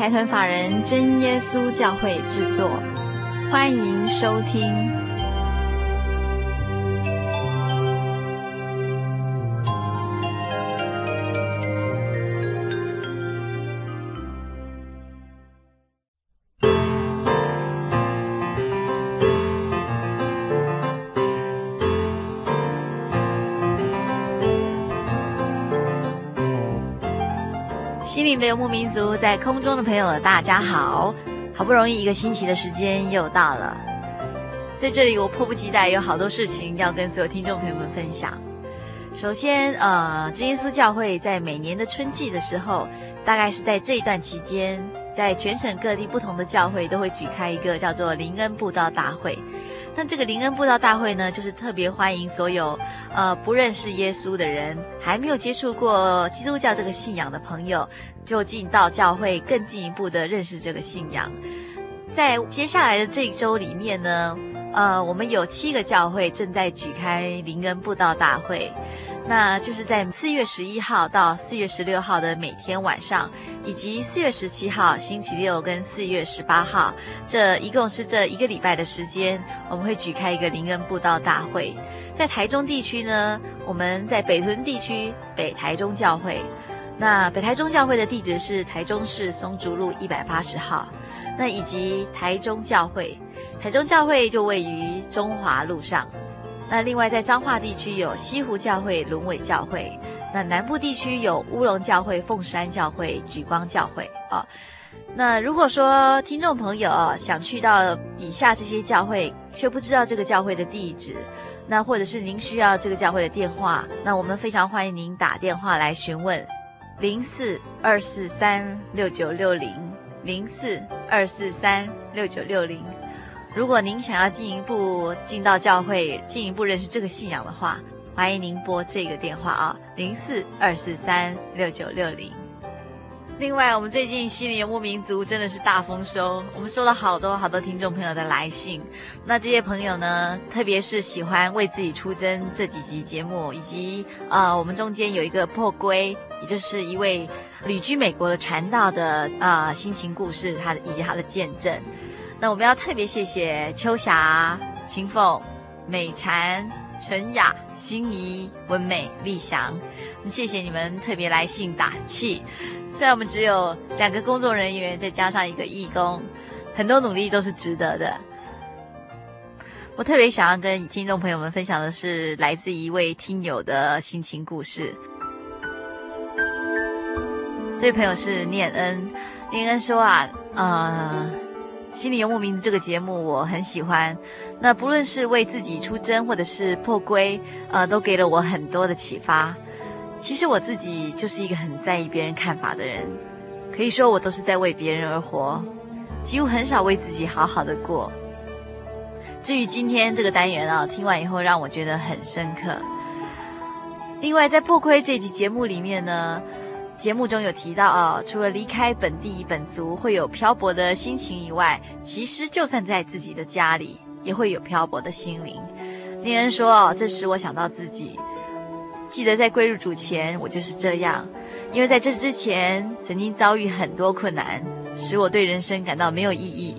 [0.00, 2.70] 财团法人真耶稣教会制作，
[3.52, 4.99] 欢迎收听。
[28.28, 31.14] 游牧民族在空中的朋友，大家好！
[31.54, 33.74] 好不容易一个星期的时间又到了，
[34.76, 38.38] 在这里我迫不及待，有好多事情要跟所有听众朋友们分享。
[39.14, 42.86] 首先，呃，真耶稣教会在每年的春季的时候，
[43.24, 44.82] 大概是在这一段期间，
[45.16, 49.38] 在全省各地不同的教会都会举开一个叫做灵恩布道大会。
[50.00, 52.78] 那这个灵恩布道大会呢，就是特别欢迎所有
[53.14, 57.86] 呃不认识耶稣的人，还没有接触过基督教这个信仰的朋友，
[58.24, 61.30] 就进到教会更进一步的认识这个信仰。
[62.14, 64.34] 在接下来的这一周里面呢，
[64.72, 68.72] 呃，我们有七个教会正在举开灵恩布道大会。
[69.26, 73.30] 那就是在四月十一号到四月十六号的每天晚上，
[73.64, 76.92] 以及四月十七号星期六跟四月十八号，
[77.28, 81.76] 这一共是这一个礼拜的时间，我们会举开一个灵恩布道大会。
[82.12, 86.42] 在台中地区呢，我们在北屯地区北台中教会，
[86.98, 90.88] 那北台中教会的地址是台中市松竹路一百八十号，
[91.38, 93.16] 那以及台中教会，
[93.62, 96.08] 台中教会就位于中华路上。
[96.70, 99.90] 那另外在彰化地区有西湖教会、龙尾教会；
[100.32, 104.46] 那南部地区有乌龙教会、凤山教会、莒光教会啊、
[105.16, 111.16] 那如果说听众朋友啊想去到以下这些教会，却不知道这个教会的地址，
[111.66, 116.46] 那或者是您需要这个教会的电话，那我们非常欢迎您打电话来询问
[117.00, 119.74] 零四二四三六九六零
[120.22, 122.84] 零四二四三六九六零。
[123.52, 127.80] 如果您想要进一步进到教会，进一步认识这个信仰的话，
[128.14, 132.32] 欢迎您拨这个电话啊，零四二四三六九六零。
[133.40, 138.80] 另外，我们最近心灵游牧民族真的是大丰收，我们收了好多好多听众朋友的来信。
[139.24, 147.28] 那这些朋友呢，特别是喜欢为自己出征这几集节目，以及呃，我们中间有一个破归，也就是一位
[147.66, 151.76] 旅居美国的传道的呃心情故事，他的以及他的见证。
[152.40, 155.40] 那我们要特别谢谢秋霞、秦凤、
[155.86, 156.64] 美婵、
[156.98, 159.78] 纯雅、心仪、文美、丽祥，
[160.24, 162.42] 谢谢你们特别来信打气。
[162.94, 166.22] 虽然我们只有两个工作人员，再加上一个义工，
[166.74, 168.18] 很多努力都是值得的。
[169.96, 174.94] 我特别想要跟听众朋友们分享的是来自一位听友的心情故事。
[177.78, 179.10] 这位朋友是念恩，
[179.52, 181.39] 念恩说啊，呃。
[181.92, 184.16] 心理游牧民族这个节目我很喜欢，
[184.60, 187.40] 那不论是为自己出征或者是破归，
[187.70, 189.54] 呃，都给了我很多的启发。
[190.18, 193.06] 其实我自己就是一个很在意别人看法的人，
[193.74, 195.62] 可以说我都是在为别人而活，
[196.22, 198.10] 几乎很少为自己好好的过。
[199.42, 202.76] 至于今天这个单元啊，听完以后让我觉得很深刻。
[204.20, 206.40] 另外，在破归这集节目里面呢。
[207.00, 215.58] 节目中有提到啊，除了离开本地本族会有漂泊的心情以外，其实就算在自己的家里也会有漂泊的心灵。
[216.22, 218.20] 念恩说：“哦，这使我想到自己，
[219.08, 221.26] 记得在归入主前，我就是这样，
[221.72, 224.62] 因为在这之前曾经遭遇很多困难，
[224.94, 226.76] 使我对人生感到没有意义。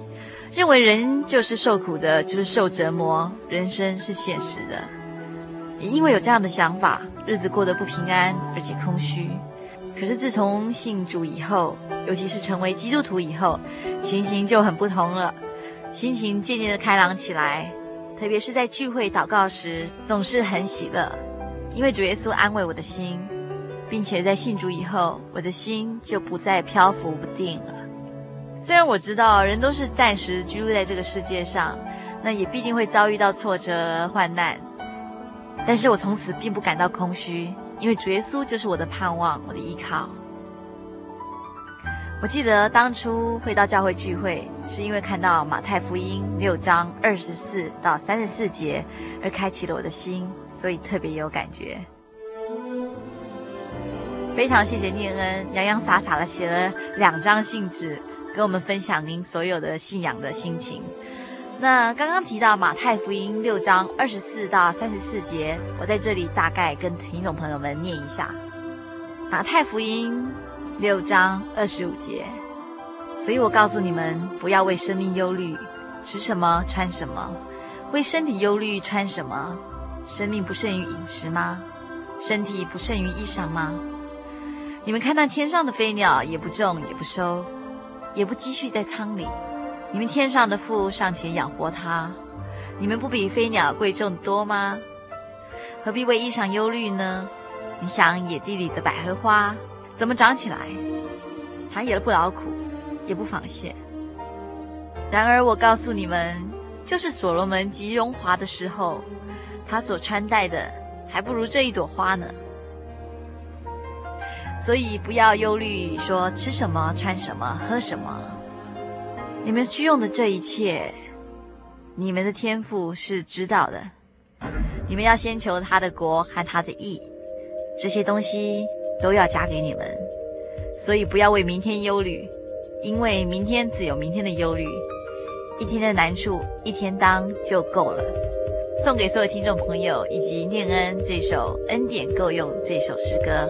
[0.54, 4.84] 认为人就是受苦的，就是受折磨，人生是现实的。
[5.80, 9.28] 也因为有这样的想法，日子过得不平安，而且空虚。
[10.02, 11.78] 可是自从信主以后，
[12.08, 13.60] 尤其是成为基督徒以后，
[14.02, 15.32] 情形就很不同了，
[15.94, 17.72] 心情渐渐的开朗起来。
[18.20, 21.08] 特别是在聚会祷告时，总是很喜乐，
[21.72, 23.20] 因为主耶稣安慰我的心，
[23.92, 27.74] 并且在信主以后，我的心就不再漂浮不定了。
[28.60, 31.78] 虽然我知道人都是暂时居住在这个世界上，
[32.24, 34.60] 那也必定会遭遇到挫折患难，
[35.68, 40.08] 但是我从此并不感到空虚，因为主耶稣就是我的盼望，我的依靠。
[42.22, 48.86] 我记得当初会到教会聚会，是因为看到马太福音六章二十四到三十四节，
[49.24, 51.80] 而开启了我的心，所以特别有感觉。
[54.36, 58.00] 非常谢谢念恩洋洋洒洒的写了两张信纸，
[58.36, 60.84] 跟我们分享您所有的信仰的心情。
[61.62, 68.34] 那刚刚提到马太福音六章二十四到三十四节，我在这里大概跟听众朋友们念一下
[69.30, 70.28] 马太福音。
[70.80, 72.26] 六章二十五节，
[73.20, 75.56] 所以我告诉你们，不要为生命忧虑，
[76.04, 77.32] 吃什么穿什么；
[77.92, 79.56] 为身体忧虑穿什么。
[80.08, 81.62] 生命不胜于饮食吗？
[82.20, 83.72] 身体不胜于衣裳吗？
[84.84, 87.46] 你们看那天上的飞鸟，也不种，也不收，
[88.16, 89.28] 也不积蓄在仓里，
[89.94, 92.10] 你们天上的父尚且养活他，
[92.80, 94.78] 你们不比飞鸟贵重多吗？
[95.84, 97.28] 何必为衣裳忧虑呢？
[97.82, 99.54] 你想野地里的百合花。
[99.96, 100.58] 怎么长起来？
[101.74, 102.42] 它也不劳苦，
[103.06, 103.76] 也不纺线。
[105.12, 106.38] 然而我告诉你们，
[106.86, 109.02] 就是所罗门极荣华的时候，
[109.68, 110.72] 他所穿戴的
[111.10, 112.28] 还不如这一朵花呢。
[114.60, 118.22] 所以不要忧虑，说吃什么、穿什么、喝什么。
[119.44, 120.94] 你们需用的这一切，
[121.96, 123.82] 你们的天赋是知道的。
[124.88, 127.02] 你们要先求他的国和他的义，
[127.82, 128.66] 这些东西。
[129.02, 129.98] 都要加给你们，
[130.78, 132.30] 所以不要为明天忧虑，
[132.84, 134.64] 因为明天自有明天的忧虑，
[135.60, 138.04] 一天的难处一天当就够了。
[138.78, 143.50] 送给所有听众朋友以及念恩这首《恩典够用》这首诗歌。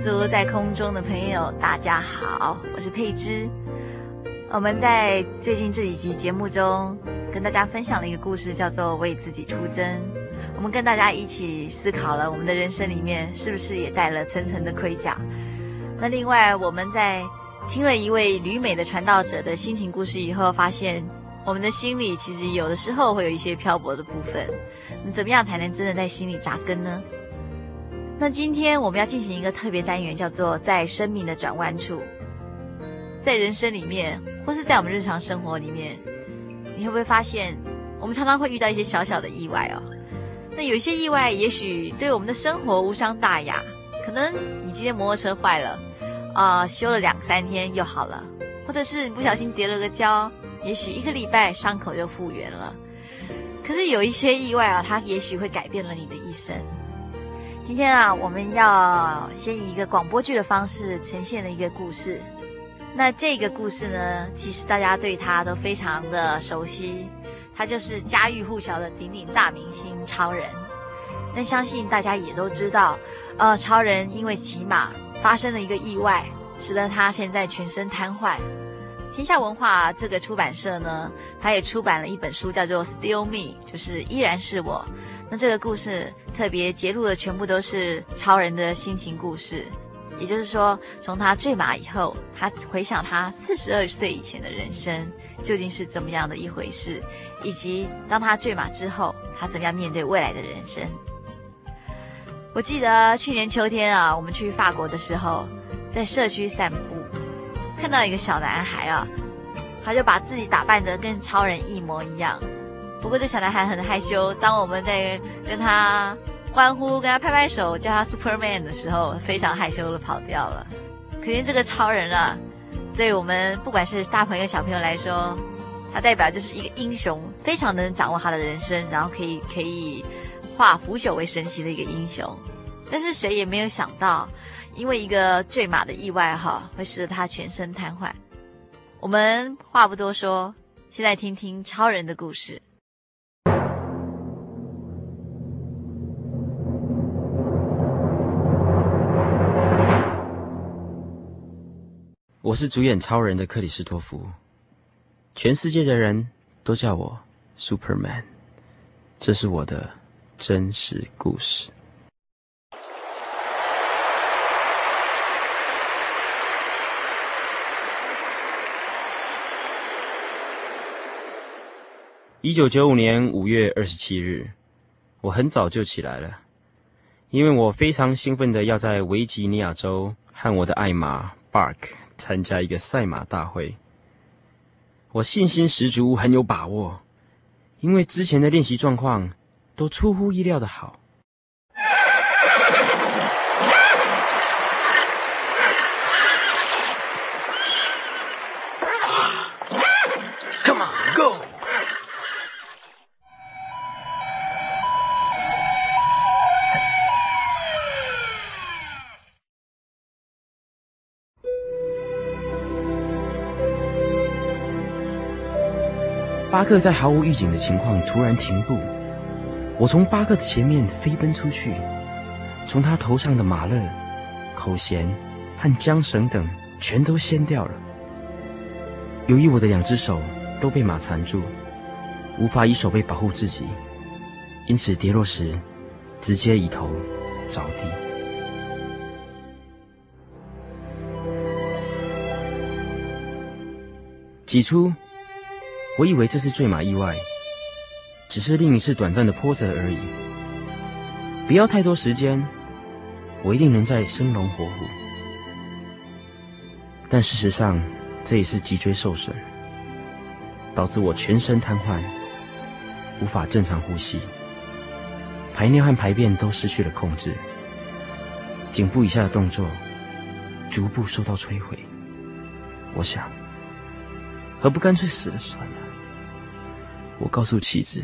[0.00, 3.46] 族在空中的朋友，大家好，我是佩芝。
[4.50, 6.98] 我们在最近这几集节目中，
[7.30, 9.86] 跟大家分享了一个故事，叫做“为自己出征”。
[10.56, 15.18] 我们跟大家一起思考了，我们的人生里面是不是也带了层层的盔甲？
[15.98, 17.22] 那另外，我们在
[17.68, 21.04] 听了一位旅美的传道者的心情故事以后，发现
[21.44, 24.48] 我们的心里其实有的时候会有一些漂泊的部分。
[25.04, 27.02] 你怎么样才能真的在心里扎根呢？
[28.20, 32.02] 那今天我们要进行一个特别单元，叫做“在生命的转弯处”。
[33.24, 35.98] 在人生里面，或是在我们日常生活里面，
[36.76, 37.56] 你会不会发现，
[37.98, 39.80] 我们常常会遇到一些小小的意外哦？
[40.54, 43.62] 那有一些意外，也许对我们的生活无伤大雅。
[44.04, 44.30] 可能
[44.66, 45.78] 你今天摩托车坏了，
[46.34, 48.22] 啊、修了两三天又好了；
[48.66, 50.30] 或者是你不小心跌了个跤，
[50.62, 52.76] 也许一个礼拜伤口就复原了。
[53.66, 56.54] 可是有一些意外啊，它也许会改变了你的一生。
[57.70, 62.20] 今天啊，我们要先以一个广播剧的方式呈现了一个故事。
[62.96, 67.08] 那这个故事呢，其实大家对他都非常的熟悉，
[67.54, 70.50] 他就是家喻户晓的鼎鼎大明星超人。
[71.32, 72.98] 那相信大家也都知道，
[73.38, 74.90] 呃，超人因为骑马
[75.22, 76.26] 发生了一个意外，
[76.58, 78.34] 使得他现在全身瘫痪。
[79.14, 81.08] 天下文化这个出版社呢，
[81.40, 84.84] 他也出版了一本书，叫做《Still Me》，就是依然是我。
[85.30, 89.64] 那这个故事特别揭露的全部都是超人的心情故事。
[90.18, 95.10] 也就是说，从他坠马以后，他回想他四十二岁以前的人生
[95.42, 97.02] 究竟是怎么样的一回事，
[97.42, 100.84] 以及当他坠马之后，他怎么样面对未来的人生。
[102.52, 105.48] 我记得去年秋天啊，我们去法国的时候，
[105.90, 106.78] 在社区散步，
[107.80, 109.06] 看到一个小男孩啊，
[109.82, 112.38] 他就把自己打扮得跟超人一模一样。
[113.00, 116.16] 不过这小男孩很害羞，当我们在跟他。
[116.52, 120.66] 欢呼，跟他拍拍手，叫他 Superman 的时候，非常害羞的跑掉了。
[121.20, 122.36] 可见这个超人啊，
[122.96, 125.38] 对我们不管是大朋友小朋友来说，
[125.94, 130.04] 他代表就是一个英雄，非常能掌握他的人生，然后可以可以
[130.56, 132.36] 化腐朽为神奇的一个英雄。
[132.90, 134.28] 但是谁也没有想到，
[134.74, 138.10] 因为一个坠马的意外哈，会使得他全身瘫痪。
[138.98, 140.52] 我们话不多说，
[140.88, 142.60] 现在听听超人的故事。
[152.50, 154.28] 我是主演超人的克里斯托弗，
[155.36, 156.28] 全世界的人
[156.64, 157.16] 都叫我
[157.56, 158.24] Superman，
[159.20, 159.88] 这是我的
[160.36, 161.68] 真实故事。
[172.40, 174.50] 一九九五年五月二十七日，
[175.20, 176.40] 我很早就起来了，
[177.30, 181.99] 因为我非常兴奋的要在维吉尼亚州和我的爱马 Bark。
[182.20, 183.76] 参加一个赛马大会，
[185.12, 187.00] 我信心十足，很有把握，
[187.80, 189.32] 因为之前的练习状况
[189.74, 190.99] 都出乎意料的好。
[216.60, 218.76] 巴克在毫无预警的情况突然停步，
[219.78, 221.72] 我从巴克的前面飞奔出去，
[222.66, 223.80] 从他头上的马勒、
[224.54, 225.10] 口衔
[225.56, 226.46] 和缰绳等
[226.78, 227.72] 全都掀掉了。
[229.26, 230.20] 由于我的两只手
[230.60, 231.40] 都被马缠住，
[232.38, 233.64] 无法以手背保护自己，
[234.66, 235.58] 因此跌落时
[236.20, 236.90] 直接以头
[237.48, 237.90] 着地。
[244.44, 244.92] 起初。
[246.00, 247.14] 我以为这是坠马意外，
[248.26, 249.98] 只是另一次短暂的波折而已。
[251.46, 252.42] 不要太多时间，
[253.42, 254.86] 我一定能再生龙活虎。
[257.10, 257.78] 但事实上，
[258.24, 259.36] 这一次脊椎受损，
[260.74, 262.00] 导致我全身瘫痪，
[263.20, 264.20] 无法正常呼吸，
[265.52, 267.36] 排尿和排便都失去了控制，
[268.70, 269.66] 颈部以下的动作
[270.70, 271.78] 逐步受到摧毁。
[272.94, 273.30] 我想，
[274.62, 275.89] 何不干脆死了算了？
[277.22, 278.00] 我告诉妻子：“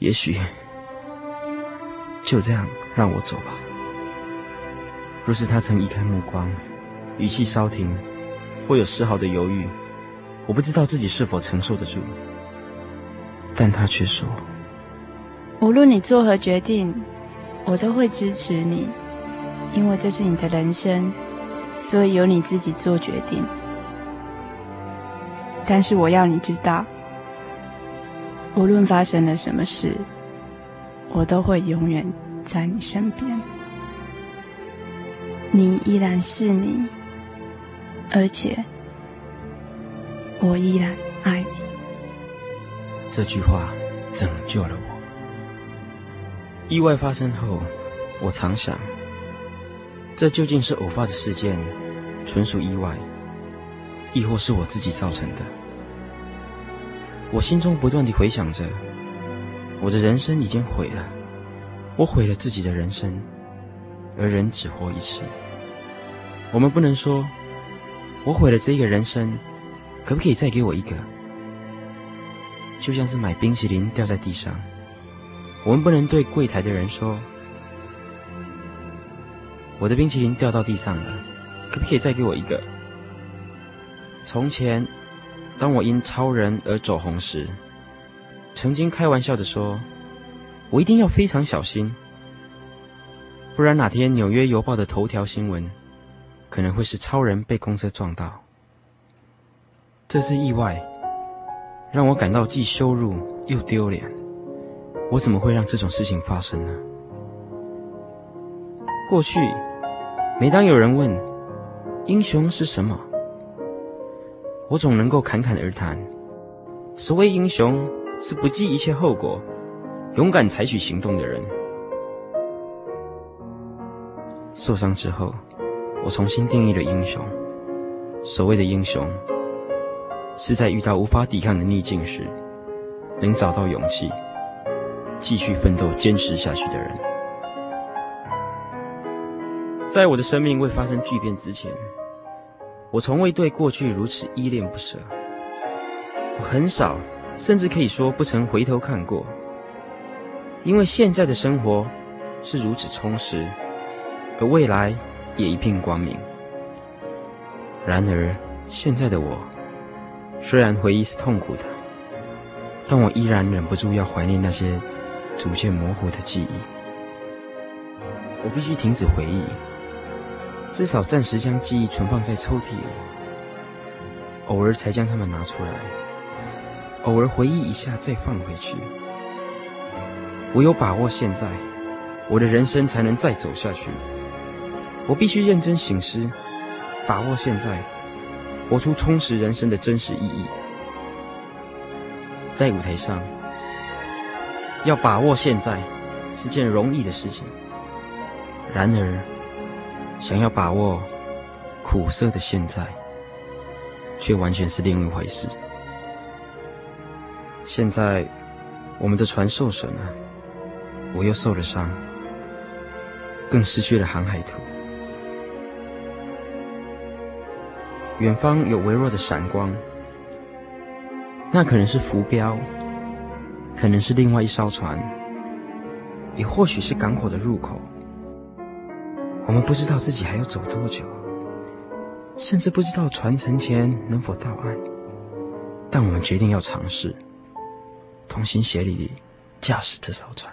[0.00, 0.34] 也许
[2.24, 3.52] 就这样让我走吧。”
[5.26, 6.50] 若是他曾移开目光，
[7.18, 7.94] 语气稍停，
[8.66, 9.68] 或有丝毫的犹豫，
[10.46, 12.00] 我不知道自己是否承受得住。
[13.54, 14.26] 但他却说
[15.60, 16.94] ：“无论你做何决定，
[17.66, 18.88] 我都会支持你，
[19.74, 21.12] 因为这是你的人生，
[21.76, 23.44] 所以由你自己做决定。
[25.66, 26.82] 但是我要你知道。”
[28.56, 29.92] 无论发生了什么事，
[31.10, 32.10] 我都会永远
[32.42, 33.38] 在你身边。
[35.52, 36.86] 你依然是你，
[38.10, 38.64] 而且
[40.40, 41.46] 我依然爱你。
[43.10, 43.74] 这句话
[44.10, 44.96] 拯救了我。
[46.70, 47.60] 意外发生后，
[48.22, 48.78] 我常想，
[50.16, 51.58] 这究竟是偶发的事件，
[52.24, 52.96] 纯属意外，
[54.14, 55.42] 亦或是我自己造成的？
[57.32, 58.64] 我心中不断地回想着，
[59.80, 61.04] 我的人生已经毁了，
[61.96, 63.20] 我毁了自己的人生，
[64.18, 65.22] 而人只活一次。
[66.52, 67.26] 我们不能说，
[68.24, 69.36] 我毁了这一个人生，
[70.04, 70.94] 可不可以再给我一个？
[72.80, 74.54] 就像是买冰淇淋掉在地上，
[75.64, 77.18] 我们不能对柜台的人说
[79.80, 81.18] ：“我的冰淇淋掉到地上了，
[81.72, 82.62] 可不可以再给我一个？”
[84.24, 84.86] 从前，
[85.58, 87.46] 当我因超人而走红时，
[88.54, 89.78] 曾经开玩笑地说
[90.70, 91.94] ：“我一定要非常小心，
[93.56, 95.70] 不然哪天《纽约邮报》的头条新闻
[96.50, 98.42] 可能会是超人被公车撞到。”
[100.08, 100.80] 这是意外。
[101.92, 103.14] 让我感到既羞辱
[103.46, 104.02] 又丢脸，
[105.10, 106.74] 我怎么会让这种事情发生呢？
[109.08, 109.38] 过去，
[110.38, 111.18] 每当有人问
[112.04, 113.00] 英雄是什么，
[114.68, 115.98] 我总能够侃侃而谈。
[116.96, 117.88] 所谓英雄，
[118.20, 119.40] 是不计一切后果，
[120.14, 121.42] 勇敢采取行动的人。
[124.54, 125.34] 受伤之后，
[126.04, 127.24] 我重新定义了英雄。
[128.22, 129.06] 所谓的英雄。
[130.38, 132.28] 是在遇到无法抵抗的逆境时，
[133.22, 134.12] 能找到勇气，
[135.18, 136.90] 继续奋斗、坚持下去的人。
[139.88, 141.72] 在我的生命未发生巨变之前，
[142.96, 144.96] 我从未对过去如此依恋不舍。
[146.38, 146.96] 我很少，
[147.36, 149.26] 甚至可以说不曾回头看过，
[150.64, 151.86] 因为现在的生活
[152.42, 153.46] 是如此充实，
[154.40, 154.94] 而未来
[155.36, 156.16] 也一片光明。
[157.86, 158.34] 然而，
[158.66, 159.36] 现在的我。
[160.40, 161.64] 虽然回忆是痛苦的，
[162.88, 164.72] 但我依然忍不住要怀念那些
[165.36, 166.48] 逐渐模糊的记忆。
[168.42, 169.42] 我必须停止回忆，
[170.76, 172.82] 至少暂时将记忆存放在抽屉里，
[174.48, 175.70] 偶尔才将它们拿出来，
[177.04, 178.74] 偶尔回忆一下再放回去。
[180.52, 181.46] 唯有把握现在，
[182.28, 183.88] 我的人生才能再走下去。
[185.06, 186.30] 我必须认真醒思，
[187.06, 187.82] 把握现在。
[188.68, 190.44] 活出充实人生的真实意义。
[192.52, 193.22] 在舞台上，
[194.84, 195.78] 要把握现在
[196.34, 197.44] 是件容易的事情；
[198.74, 199.18] 然而，
[200.18, 201.00] 想要把握
[201.82, 202.86] 苦涩的现在，
[204.18, 205.46] 却完全是另一回事。
[207.64, 208.26] 现在，
[208.98, 210.00] 我们的船受损了，
[211.14, 211.90] 我又受了伤，
[213.50, 214.58] 更失去了航海图。
[218.18, 219.70] 远方有微弱的闪光，
[221.52, 222.56] 那可能是浮标，
[223.76, 224.98] 可能是另外一艘船，
[226.34, 227.80] 也或许是港口的入口。
[229.46, 231.04] 我们不知道自己还要走多久，
[232.36, 234.76] 甚至不知道船沉前能否到岸，
[235.90, 237.14] 但我们决定要尝试，
[238.28, 239.12] 同心协力地
[239.60, 240.52] 驾驶这艘船。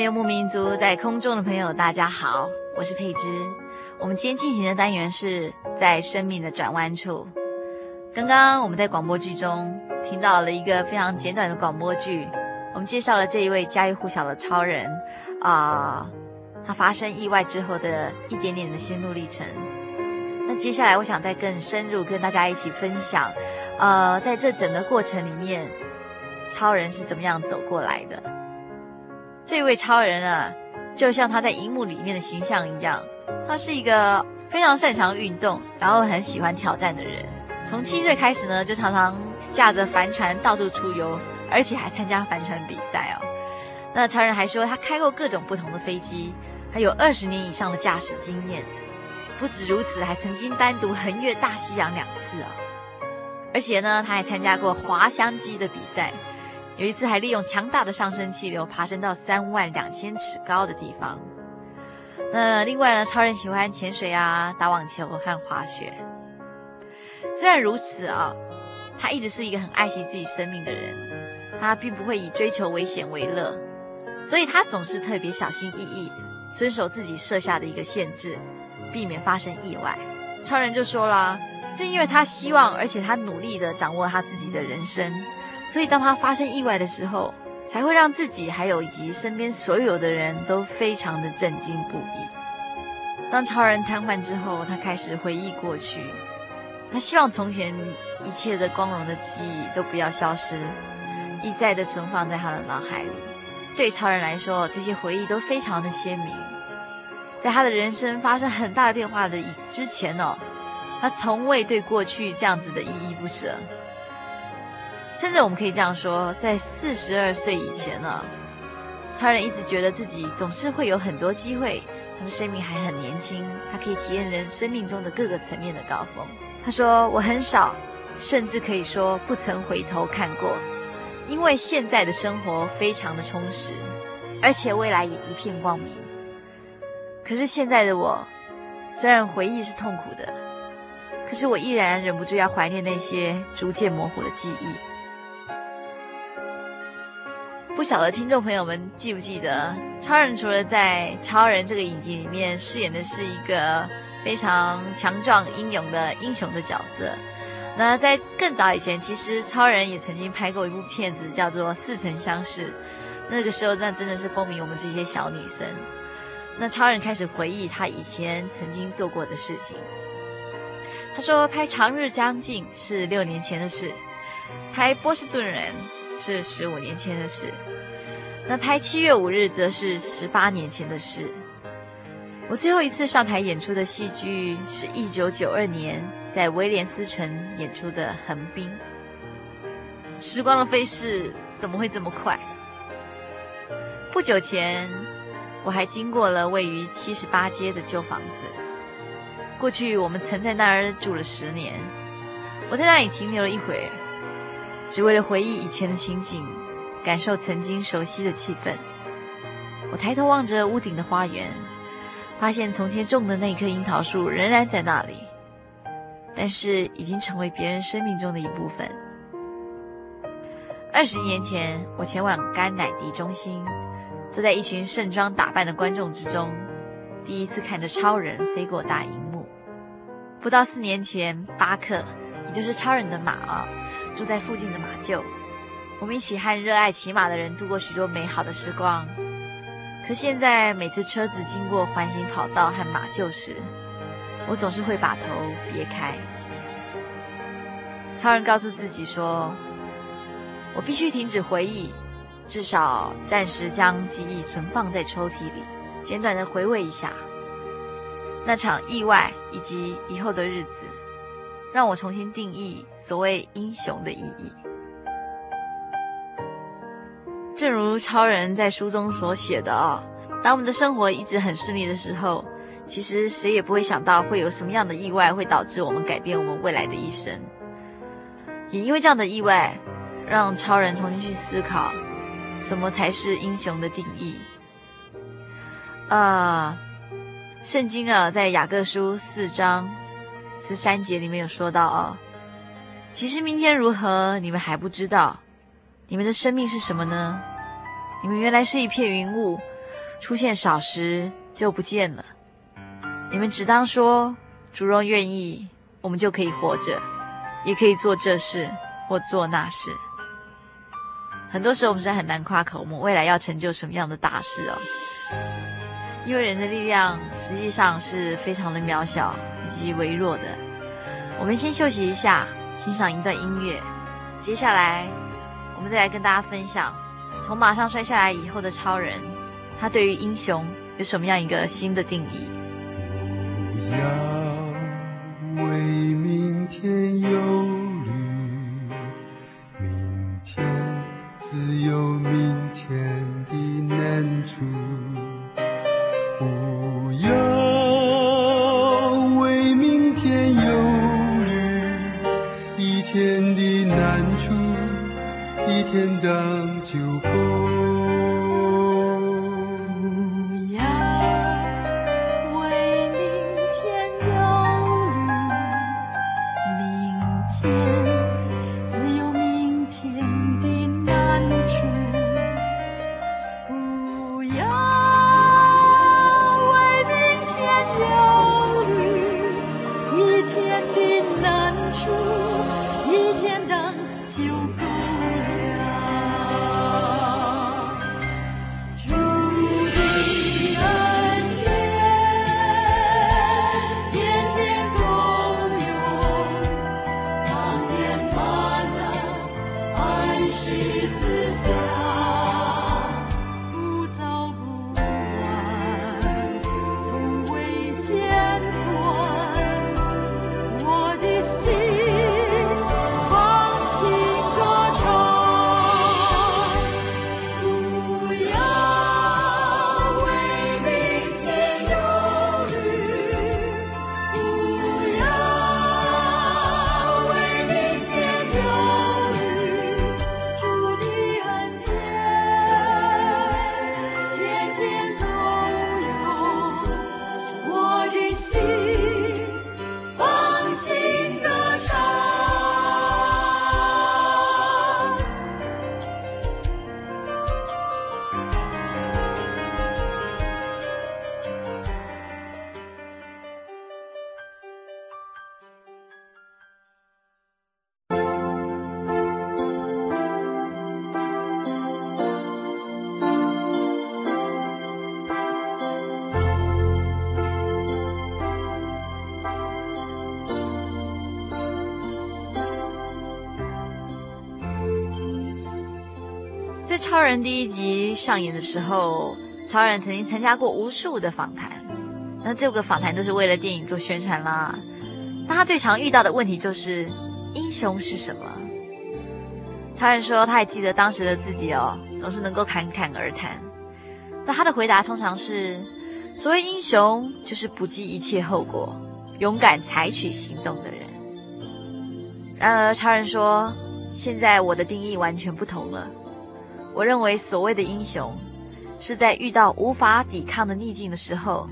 [0.00, 3.28] 的游牧民族，在空中的朋友，大家好，我是佩芝。
[3.98, 7.28] 我们今天进行的单元是在生命的转弯处。
[8.14, 12.26] 刚刚我们在广播剧中听到了一个非常简短的广播剧，
[12.72, 14.90] 我们介绍了这一位家喻户晓的超人
[15.42, 16.10] 啊、
[16.66, 19.46] 他发生意外之后的一点点的心路历程。
[20.48, 23.30] 那接下来，我想再更深入跟大家一起分享，
[23.78, 25.70] 呃，在这整个过程里面，
[26.50, 28.39] 超人是怎么样走过来的。
[29.50, 30.48] 这位超人啊，
[30.94, 33.02] 就像他在荧幕里面的形象一样，
[33.48, 37.26] 他是一个非常擅长运动，然后很喜欢挑战的人。
[37.66, 41.18] 从七岁开始呢，就常常驾着帆船到处出游，
[41.50, 43.26] 而且还参加帆船比赛哦。
[43.92, 46.32] 那超人还说，他开过各种不同的飞机，
[46.72, 48.62] 还有二十年以上的驾驶经验。
[49.40, 52.46] 不止如此，还曾经单独横越大西洋两次哦。
[53.52, 56.12] 而且呢，他还参加过滑翔机的比赛。
[56.80, 61.20] 有一次还利用强大的上升气流爬升到三万两千尺高的地方。
[62.32, 65.92] 那另外呢，超人喜欢潜水啊、打网球和滑雪。
[67.36, 68.34] 虽然如此啊，
[68.98, 70.94] 他一直是一个很爱惜自己生命的人，
[71.60, 73.54] 他并不会以追求危险为乐，
[74.24, 76.10] 所以他总是特别小心翼翼，
[76.56, 78.38] 遵守自己设下的一个限制，
[78.90, 79.98] 避免发生意外。
[80.42, 81.38] 超人就说了，
[81.76, 85.12] 正因为他希望，而且他努力地掌握他自己的人生。
[85.72, 87.32] 所以，当他发生意外的时候，
[87.66, 93.30] 才会让自己还有以及身边所有的人都非常的震惊不已。
[93.30, 96.02] 当超人瘫痪之后，他开始回忆过去，
[96.92, 97.72] 他希望从前
[98.24, 100.60] 一切的光荣的记忆都不要消失，
[101.40, 103.10] 一再的存放在他的脑海里。
[103.76, 106.28] 对超人来说，这些回忆都非常的鲜明。
[107.38, 110.36] 在他的人生发生很大的变化的之前哦，
[111.00, 113.54] 他从未对过去这样子的依依不舍。
[115.14, 118.24] 甚至我们可以这样说，在四十二岁以前呢、
[119.18, 121.82] 超人一直觉得自己总是会有很多机会，
[122.18, 126.24] 他的生命还很年轻，他可以体验人生命中的各个层面的高峰。
[126.64, 127.74] 他说：“我很少，
[128.18, 130.56] 甚至可以说不曾回头看过，
[131.26, 133.72] 因为现在的生活非常的充实，
[134.42, 135.88] 而且未来也一片光明。
[137.24, 138.26] 可是现在的我，
[138.94, 140.32] 虽然回忆是痛苦的，
[141.28, 144.66] 可是我依然忍不住要怀念那些逐渐模糊的记忆。”
[147.80, 153.88] 不晓得听众朋友们记不记得，超人除了在《超人》这个影集里面饰演的是一个
[154.22, 157.10] 非常强壮英勇的英雄的角色，
[157.78, 162.66] 那在更早以前，其实超人也曾经拍过一部片子，叫做《似曾相识》。
[163.30, 165.66] 那个时候，那真的是风靡我们这些小女生。
[166.58, 169.74] 那超人开始回忆他以前曾经做过的事情。
[171.16, 173.90] 他说，拍《长日将近》是六年前的事，
[174.70, 175.62] 拍《波士顿人》
[176.20, 177.46] 是十五年前的事。
[178.46, 181.30] 那拍《七月五日》则是十八年前的事。
[182.48, 186.02] 我最后一次上台演出的戏剧是一九九二年
[186.34, 188.68] 在威廉斯城演出的《横滨》。
[190.22, 192.38] 时光的飞逝怎么会这么快？
[194.12, 194.90] 不久前，
[195.64, 198.42] 我还经过了位于七十八街的旧房子。
[199.58, 201.78] 过去我们曾在那儿住了十年，
[202.68, 203.90] 我在那里停留了一会儿，
[204.90, 206.44] 只为了回忆以前的情景。
[207.02, 208.74] 感受曾经熟悉的气氛。
[209.90, 211.46] 我抬头望着屋顶的花园，
[212.38, 215.16] 发现从前种的那棵樱桃树仍然在那里，
[216.36, 218.86] 但是已经成为别人生命中的一部分。
[220.92, 223.64] 二十年前，我前往甘乃迪中心，
[224.30, 226.52] 坐在一群盛装打扮的观众之中，
[227.24, 229.48] 第一次看着超人飞过大荧幕。
[230.38, 232.04] 不到四年前，巴克，
[232.50, 233.68] 也就是超人的马啊，
[234.16, 235.22] 住在附近的马厩。
[236.00, 239.06] 我们一起和热爱骑马的人度过许多美好的时光。
[240.08, 243.54] 可现在，每次车子经过环形跑道和马厩时，
[244.48, 245.20] 我总是会把头
[245.72, 246.16] 别开。
[248.16, 249.54] 超人告诉自己说
[250.74, 251.92] ：“我必须停止回忆，
[252.48, 255.62] 至少暂时将记忆存放在抽屉里，
[256.02, 257.12] 简短的回味一下
[258.44, 260.82] 那场意外以及以后的日子，
[261.72, 264.52] 让我重新定义所谓英雄的意义。”
[267.54, 270.02] 正如超人在书中所写的啊、
[270.42, 272.42] 当我们的生活一直很顺利的时候，
[272.86, 277.38] 其实谁也不会想到会有什么样的意外会导致我们改变我们未来的一生。
[278.70, 279.76] 也因为这样的意外，
[280.26, 281.92] 让超人重新去思考，
[282.58, 284.36] 什么才是英雄的定义。
[286.08, 286.78] 啊、
[287.62, 289.90] 圣经啊，在雅各书四章
[290.60, 292.18] 十三节里面有说到啊，
[293.12, 295.40] 其实明天如何，你们还不知道。
[296.06, 297.40] 你们的生命是什么呢？
[298.22, 299.58] 你们原来是一片云雾，
[300.20, 302.24] 出现少时就不见了。
[303.32, 304.36] 你们只当说，
[304.72, 305.68] 主若愿意，
[306.00, 307.00] 我们就可以活着，
[307.64, 308.68] 也可以做这事
[309.08, 309.90] 或做那事。
[311.50, 314.76] 很多时候我们实在很难夸口，我们未来要成就什么样的大事哦。
[316.26, 319.34] 因为人的力量实际上是非常的渺小
[319.70, 320.42] 极微弱的。
[321.38, 323.80] 我们先休息一下，欣赏一段音乐。
[324.38, 325.08] 接下来，
[325.76, 326.94] 我们再来跟大家分享，
[327.42, 329.18] 从马上摔下来以后的超人，
[329.80, 330.66] 他对于英雄
[330.98, 332.50] 有什么样一个新的定义？
[333.72, 335.78] 不要为
[336.14, 337.30] 明天忧
[477.10, 479.36] 超人第一集上演的时候，
[479.68, 481.72] 超人曾经参加过无数的访谈，
[482.44, 484.78] 那这个访谈都是为了电影做宣传啦。
[485.48, 487.10] 那他最常遇到的问题就是
[487.52, 488.42] 英雄是什么？
[489.98, 493.60] 超人说他还记得当时的自己哦，总是能够侃侃而谈。
[494.46, 495.80] 那他的回答通常是：
[496.36, 498.94] 所谓英雄就是不计一切后果，
[499.40, 501.00] 勇敢采取行动的人。
[502.56, 503.72] 然而超人说，
[504.14, 506.06] 现在我的定义完全不同了。
[507.00, 508.30] 我认为所谓的英雄，
[509.00, 511.66] 是在遇到无法抵抗的逆境的时候，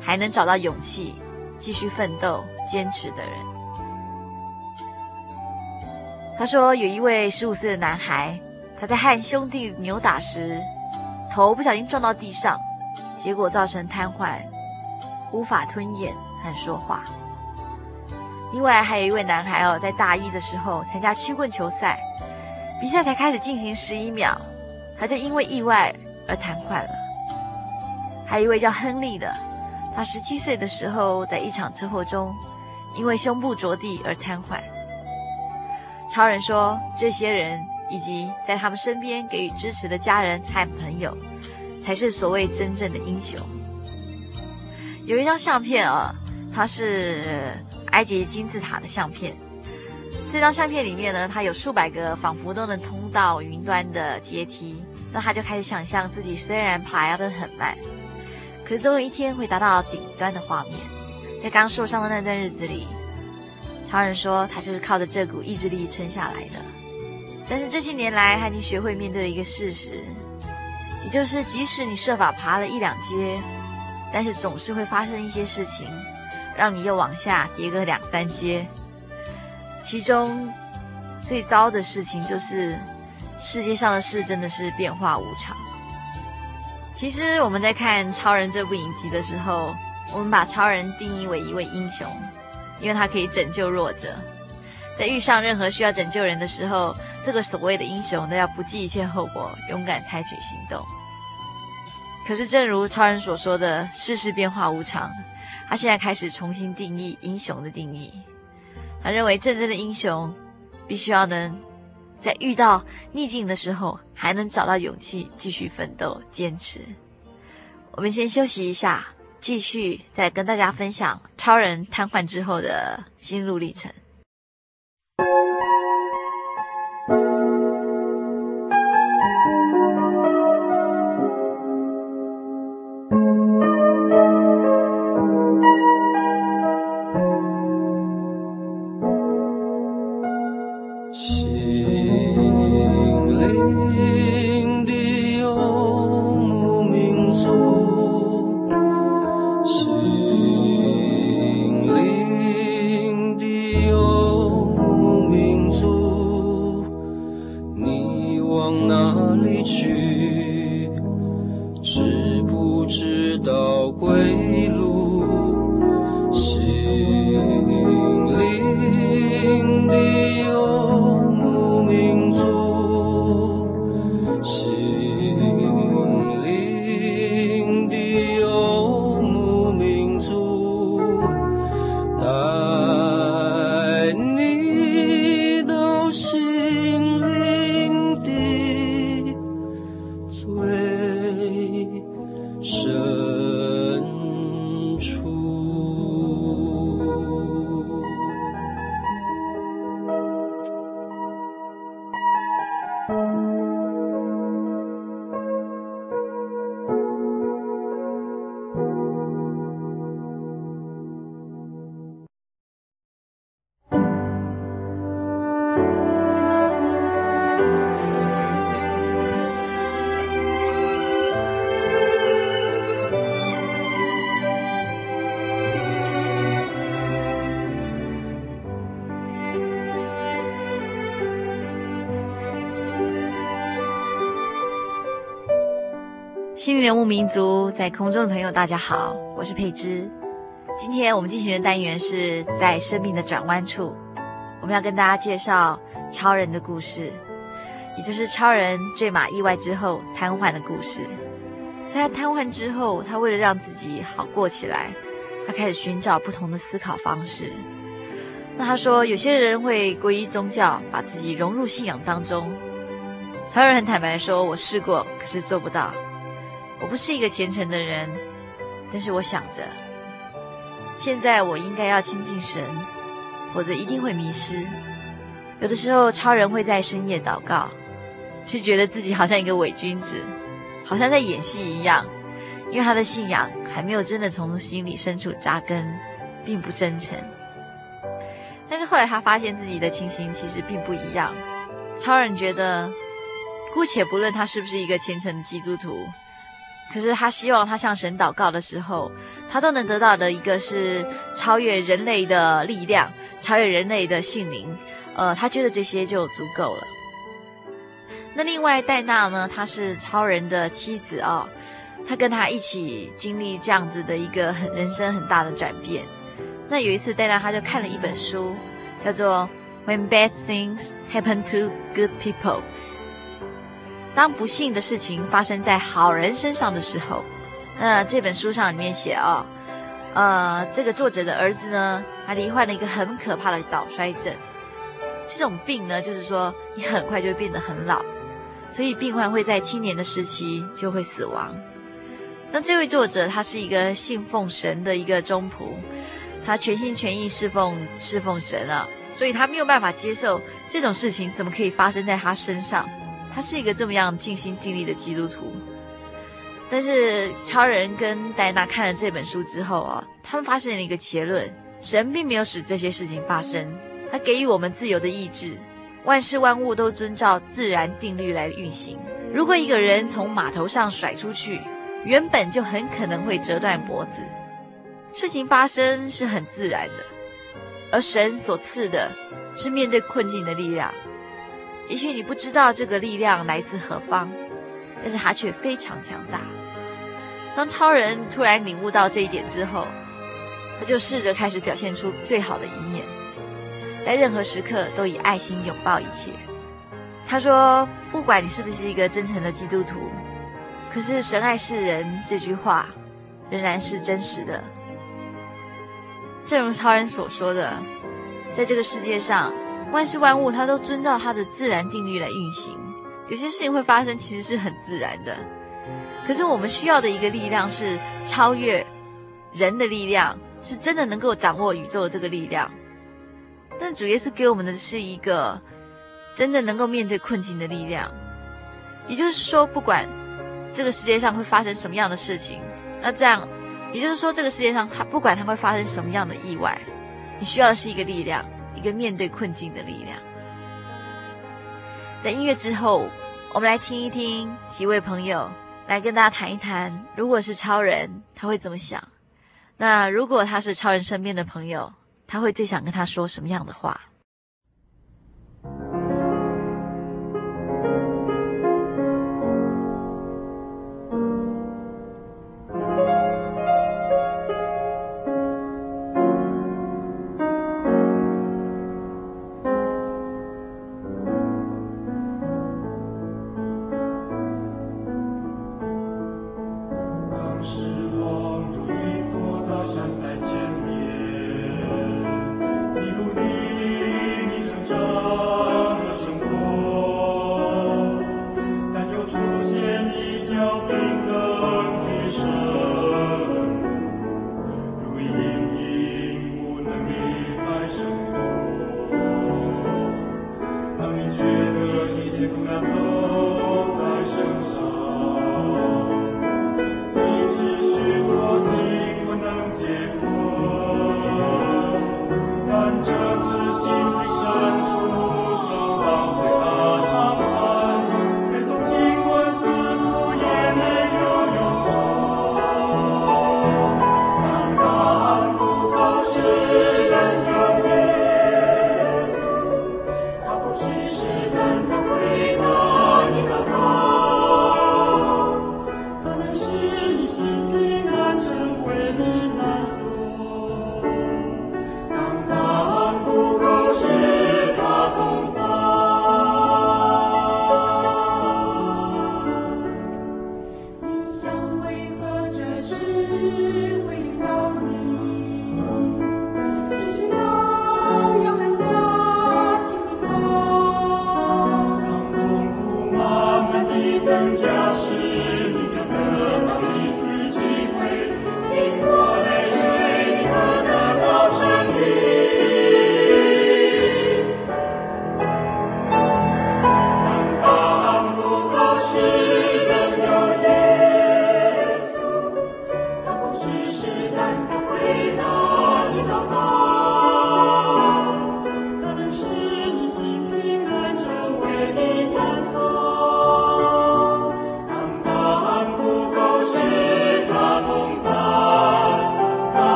[0.00, 1.14] 还能找到勇气
[1.58, 3.32] 继续奋斗、坚持的人。
[6.38, 8.40] 他说，有一位十五岁的男孩，
[8.80, 10.58] 他在和兄弟扭打时，
[11.30, 12.58] 头不小心撞到地上，
[13.22, 14.38] 结果造成瘫痪，
[15.32, 17.02] 无法吞咽和说话。
[18.54, 22.00] 另外还有一位男孩哦，在大一的时候参加曲棍球赛，
[22.80, 24.34] 比赛才开始进行十一秒。
[25.02, 25.92] 他就因为意外
[26.28, 26.90] 而瘫痪了。
[28.24, 29.34] 还有一位叫亨利的，
[29.96, 32.32] 他十七岁的时候在一场车祸中，
[32.96, 34.60] 因为胸部着地而瘫痪。
[36.08, 37.58] 超人说，这些人
[37.90, 41.12] 以及在他们身边给予支持的家人和朋友，
[41.82, 43.40] 才是所谓真正的英雄。
[45.04, 46.14] 有一张相片啊，
[46.54, 47.58] 它是
[47.90, 49.36] 埃及金字塔的相片。
[50.32, 54.82] 这张相片里面呢，它有数百个仿佛都能通到云端的阶梯。
[55.12, 57.76] 那他就开始想象自己虽然爬得很慢，
[58.64, 60.72] 可是总有一天会达到顶端的画面。
[61.42, 62.86] 在刚受伤的那段日子里，
[63.90, 66.56] 超人说他就是靠着这股意志力撑下来的。
[67.46, 70.02] 但是这些年来，他已经学会面对了一个事实，
[71.04, 73.38] 也就是即使你设法爬了一两阶，
[74.10, 75.86] 但是总是会发生一些事情，
[76.56, 78.66] 让你又往下跌个两三阶。
[79.82, 80.52] 其中
[81.26, 82.78] 最糟的事情就是。
[83.44, 85.56] 世界上的事真的是变化无常，
[86.94, 89.74] 其实我们在看《超人》这部影集的时候，
[90.14, 92.06] 我们把超人定义为一位英雄，
[92.78, 94.14] 因为他可以拯救弱者。
[94.96, 100.80] 在遇上任何需要拯救人的时候，这个所谓的英雄都要不计一切后果，勇敢采取行动。
[102.24, 105.10] 可是，正如超人所说的，世事变化无常，
[105.68, 108.12] 他现在开始重新定义英雄的定义。
[109.02, 110.32] 他认为，真正的英雄
[110.86, 111.60] 必须要能
[112.20, 116.80] 在遇到逆境的时候，还能找到勇气继续奋斗、坚持。
[117.92, 119.08] 我们先休息一下，
[119.40, 123.92] 继续再跟大家分享超人瘫痪之后的心路历程。
[237.12, 240.10] 民族，在空中的朋友，大家好，我是佩芝。
[240.78, 243.94] 今天我们进行的单元是在生命的转弯处，
[244.62, 245.78] 我们要跟大家介绍
[246.10, 247.12] 超人的故事，
[247.98, 251.02] 也就是超人坠马意外之后瘫痪的故事。
[251.90, 254.90] 在他瘫痪之后，他为了让自己好过起来，
[255.46, 257.52] 他开始寻找不同的思考方式。
[258.56, 262.50] 那他说，有些人会皈依宗教，把自己融入信仰当中。
[263.50, 265.92] 超人很坦白地说：“我试过，可是做不到。”
[266.82, 268.10] 我不是一个虔诚的人，
[268.90, 269.62] 但是我想着，
[270.98, 272.62] 现在我应该要亲近神，
[273.54, 274.66] 否则一定会迷失。
[275.60, 277.70] 有的时候，超人会在深夜祷告，
[278.44, 280.20] 却觉得自己好像一个伪君子，
[280.84, 282.04] 好像在演戏一样，
[282.68, 285.88] 因为他的信仰还没有真的从心里深处扎根，
[286.44, 287.16] 并不真诚。
[288.68, 291.32] 但是后来他发现自己的情形其实并不一样。
[292.00, 292.90] 超人觉得，
[293.72, 295.96] 姑且不论他是不是一个虔诚的基督徒。
[296.92, 299.10] 可是他希望他向神祷告的时候，
[299.50, 303.10] 他都能得到的一个是超越人类的力量，
[303.40, 304.76] 超越人类的性灵。
[305.14, 306.86] 呃，他觉得这些就足够了。
[308.34, 309.46] 那另外戴娜呢？
[309.46, 311.48] 她是超人的妻子啊、哦，
[312.08, 316.02] 她跟他一起经历这样子的一个很人生很大的转变。
[316.68, 318.56] 那有一次戴娜她就看了一本书，
[319.04, 319.46] 叫做
[319.90, 322.60] 《When Bad Things Happen to Good People》。
[324.14, 327.24] 当不幸的事情发生在好人身上的时候，
[327.80, 329.46] 那这本书上里面写啊、哦，
[330.14, 334.34] 呃，这个作者的儿子呢，他罹患了一个很可怕的早衰症。
[335.26, 338.04] 这种病呢，就是说你很快就会变得很老，
[338.70, 341.54] 所以病患会在青年的时期就会死亡。
[342.50, 345.72] 那这位作者他是一个信奉神的一个忠仆，
[346.44, 348.86] 他全心全意侍奉侍奉神啊，
[349.16, 350.38] 所以他没有办法接受
[350.68, 352.86] 这种事情怎么可以发生在他身上。
[353.34, 355.52] 他是一个这么样尽心尽力的基督徒，
[356.70, 363.66] 但是超人跟戴娜看了这本书之后啊，他们发现了一个结论：神并没有使这些事情发生，
[364.10, 365.56] 他给予我们自由的意志，
[366.04, 368.98] 万事万物都遵照自然定律来运行。
[369.32, 371.60] 如果一个人从码头上甩出去，
[372.04, 374.20] 原本就很可能会折断脖子。
[375.12, 377.04] 事情发生是很自然的，
[377.92, 379.10] 而神所赐的
[379.54, 380.92] 是面对困境的力量。
[381.92, 384.26] 也许你不知道这个力量来自何方，
[385.02, 386.40] 但是它却非常强大。
[387.54, 389.86] 当超人突然领悟到这一点之后，
[390.80, 393.04] 他就试着开始表现出最好的一面，
[394.06, 396.32] 在任何时刻都以爱心拥抱一切。
[397.26, 399.98] 他说：“不管你是不是一个真诚的基督徒，
[400.90, 402.88] 可是神爱世人这句话
[403.50, 404.64] 仍然是真实的。
[406.42, 407.78] 正如超人所说的，
[408.54, 409.52] 在这个世界上，
[409.92, 412.76] 万事万物它都遵照它的自然定律来运行。
[413.28, 415.36] 有些事情会发生，其实是很自然的。
[416.26, 418.84] 可是我们需要的一个力量是超越
[419.52, 422.68] 人的力量，是真的能够掌握宇宙的这个力量。
[423.78, 425.60] 但主耶稣给我们的是一个。”
[426.34, 428.10] 真正能够面对困境的力量，
[429.06, 430.08] 也就是说，不管
[430.72, 432.58] 这个世界上会发生什么样的事情，
[433.02, 433.46] 那这样，
[433.92, 436.80] 也就是说，这个世界上它不管它会发生什么样的意外，
[437.38, 438.42] 你需要的是一个力量，
[438.74, 440.18] 一个面对困境的力量。
[442.20, 443.08] 在音乐之后，
[443.52, 445.50] 我们来听一听几位朋友
[445.86, 449.02] 来跟大家谈一谈，如果是超人，他会怎么想？
[449.76, 451.92] 那如果他是超人身边的朋友，
[452.26, 454.00] 他会最想跟他说什么样的话？
[502.42, 503.41] segura dor.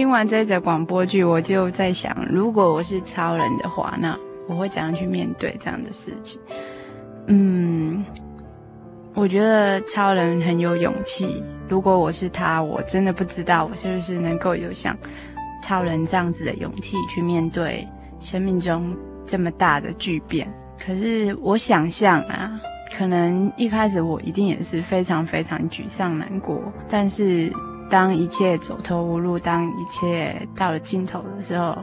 [0.00, 6.40] 听完这则广播剧，我就在想，如果我是超人的话，那我会怎样去面对这样的事情？
[7.26, 8.02] 嗯，
[9.12, 11.44] 我觉得超人很有勇气。
[11.68, 14.96] 如果我是他，我真的不知道我是不是能够有像
[15.62, 17.86] 超人这样子的勇气去面对
[18.20, 18.96] 生命中
[19.26, 20.50] 这么大的巨变。
[20.82, 22.58] 可是我想象啊，
[22.90, 26.58] 可能一开始我一定也是非常非常沮丧难过。
[26.88, 27.52] 但是
[27.90, 31.76] 当一切走投无路，当一切到了尽头的时候，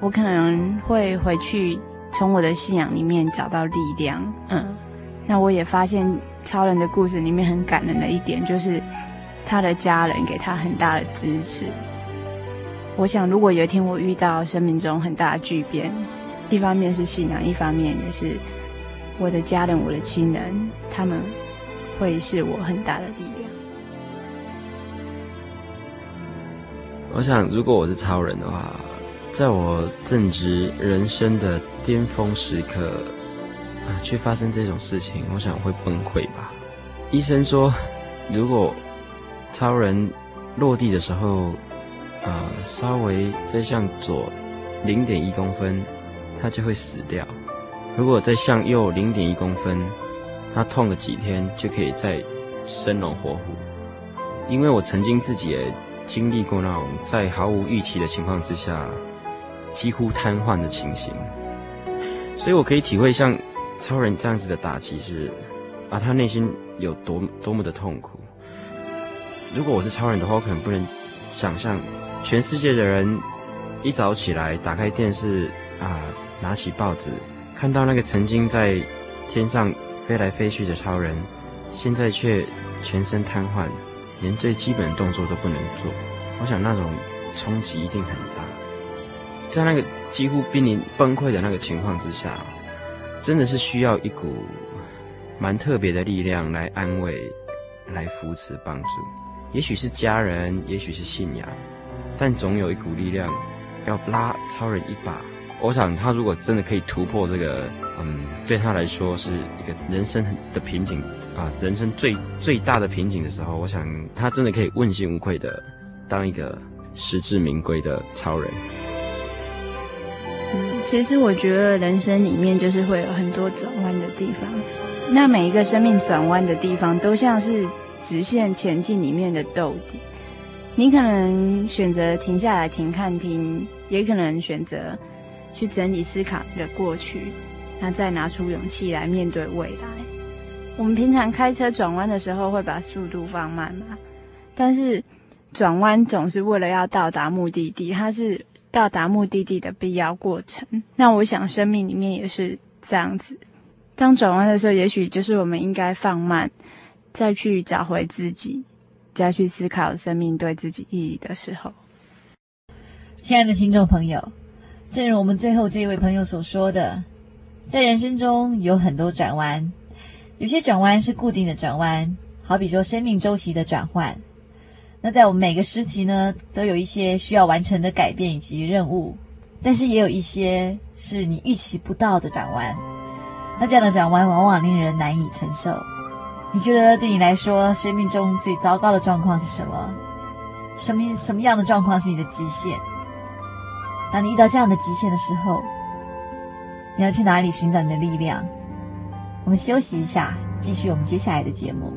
[0.00, 1.78] 我可能会回去
[2.12, 4.22] 从我的信仰里面找到力量。
[4.48, 4.64] 嗯，
[5.26, 6.08] 那我也发现
[6.44, 8.80] 超人的故事里面很感人的一点，就是
[9.44, 11.66] 他的家人给他很大的支持。
[12.96, 15.92] 我想，如果有一天我遇到生命中很大的巨变，
[16.50, 18.36] 一方面是信仰，一方面也是
[19.18, 21.18] 我的家人、我的亲人，他们
[21.98, 23.41] 会是我很大的力量。
[27.14, 28.74] 我想，如果我是超人的话，
[29.30, 33.02] 在我正值人生的巅峰时刻，
[33.86, 36.52] 啊，却发生这种事情，我想会崩溃吧。
[37.10, 37.72] 医生说，
[38.32, 38.74] 如果
[39.50, 40.10] 超人
[40.56, 41.52] 落地的时候，
[42.24, 44.32] 啊，稍微再向左
[44.84, 45.82] 零点一公分。
[46.40, 47.24] 他就会死掉。
[47.96, 49.80] 如果再向右零点一公分，
[50.52, 52.20] 他痛个几天就可以再
[52.66, 53.40] 生龙活虎。
[54.48, 55.72] 因为我曾经自己也
[56.06, 58.88] 经历过那种在毫无预期的情况之下
[59.72, 61.14] 几乎瘫痪的情形，
[62.36, 63.36] 所以我可以体会像
[63.78, 65.30] 超人这样子的打击是
[65.90, 68.18] 啊，他内心有多多么的痛苦。
[69.54, 70.86] 如果我是超人的话，我可能不能
[71.30, 71.78] 想象
[72.22, 73.18] 全世界的人
[73.82, 75.50] 一早起来打开电视
[75.80, 76.00] 啊。
[76.42, 77.12] 拿起报纸，
[77.54, 78.76] 看到那个曾经在
[79.28, 79.72] 天上
[80.08, 81.16] 飞来飞去的超人，
[81.70, 82.44] 现在却
[82.82, 83.68] 全身瘫痪，
[84.22, 85.92] 连最基本的动作都不能做。
[86.40, 86.84] 我想那种
[87.36, 88.42] 冲击一定很大。
[89.50, 92.30] 在那个几乎濒临崩溃的那个情况之下，
[93.20, 94.46] 真的是需要一股
[95.38, 97.30] 蛮特别的力量来安慰、
[97.92, 98.88] 来扶持、帮助。
[99.52, 101.46] 也许是家人，也许是信仰，
[102.16, 103.30] 但总有一股力量
[103.86, 105.20] 要拉超人一把。
[105.60, 107.70] 我想，他如果真的可以突破这个，
[108.00, 111.02] 嗯，对他来说是一个人生的瓶颈
[111.36, 115.62] 啊，人生最最大的瓶颈的时候，我想他真的可以问心无愧的
[116.08, 116.56] 当一个
[116.94, 118.50] 实至名归的超人。
[120.54, 124.48] 嗯，其实我觉得人生里面就是会有很多转弯的地方，
[125.10, 127.68] 那每一个生命转弯的地方都像是
[128.02, 130.02] 直线前进里面的逗点，
[130.74, 134.98] 你可能选择停下来停看听，也可能选择。
[135.54, 137.30] 去整理思考你的过去，
[137.82, 139.88] 那再拿出勇气来面对未来。
[140.76, 143.98] 我们平常开车转弯的时候会把速度放慢嘛？
[144.54, 145.02] 但是
[145.52, 150.64] 转弯总是为了要到达目的地，它是到达目的地的必要过程。
[150.94, 153.36] 那我想生命里面也是这样子。
[153.96, 156.48] 当转弯的时候，也许就是我们应该放慢，
[157.12, 158.62] 再去找回自己，
[159.12, 161.72] 再去思考生命对自己意义的时候。
[163.16, 164.32] 亲爱的听众朋友。
[164.90, 167.02] 正如我们最后这位朋友所说的，
[167.72, 169.72] 在人生中有很多转弯，
[170.36, 174.14] 有些转弯是固定的转弯，好比说生命周期的转换。
[175.00, 179.16] 那在我们每个时期呢，都有一些需要完成的改变以及任务，
[179.62, 182.76] 但是也有一些是你预期不到的转弯。
[183.58, 185.74] 那这样的转弯往往令人难以承受。
[186.52, 189.94] 你觉得对你来说，生命中最糟糕的状况是什么？
[190.76, 192.78] 什么什么样的状况是你的极限？
[194.12, 195.62] 当你遇到这样的极限的时候，
[196.96, 198.44] 你要去哪里寻找你的力量？
[199.44, 201.92] 我们休息一下，继续我们接下来的节目。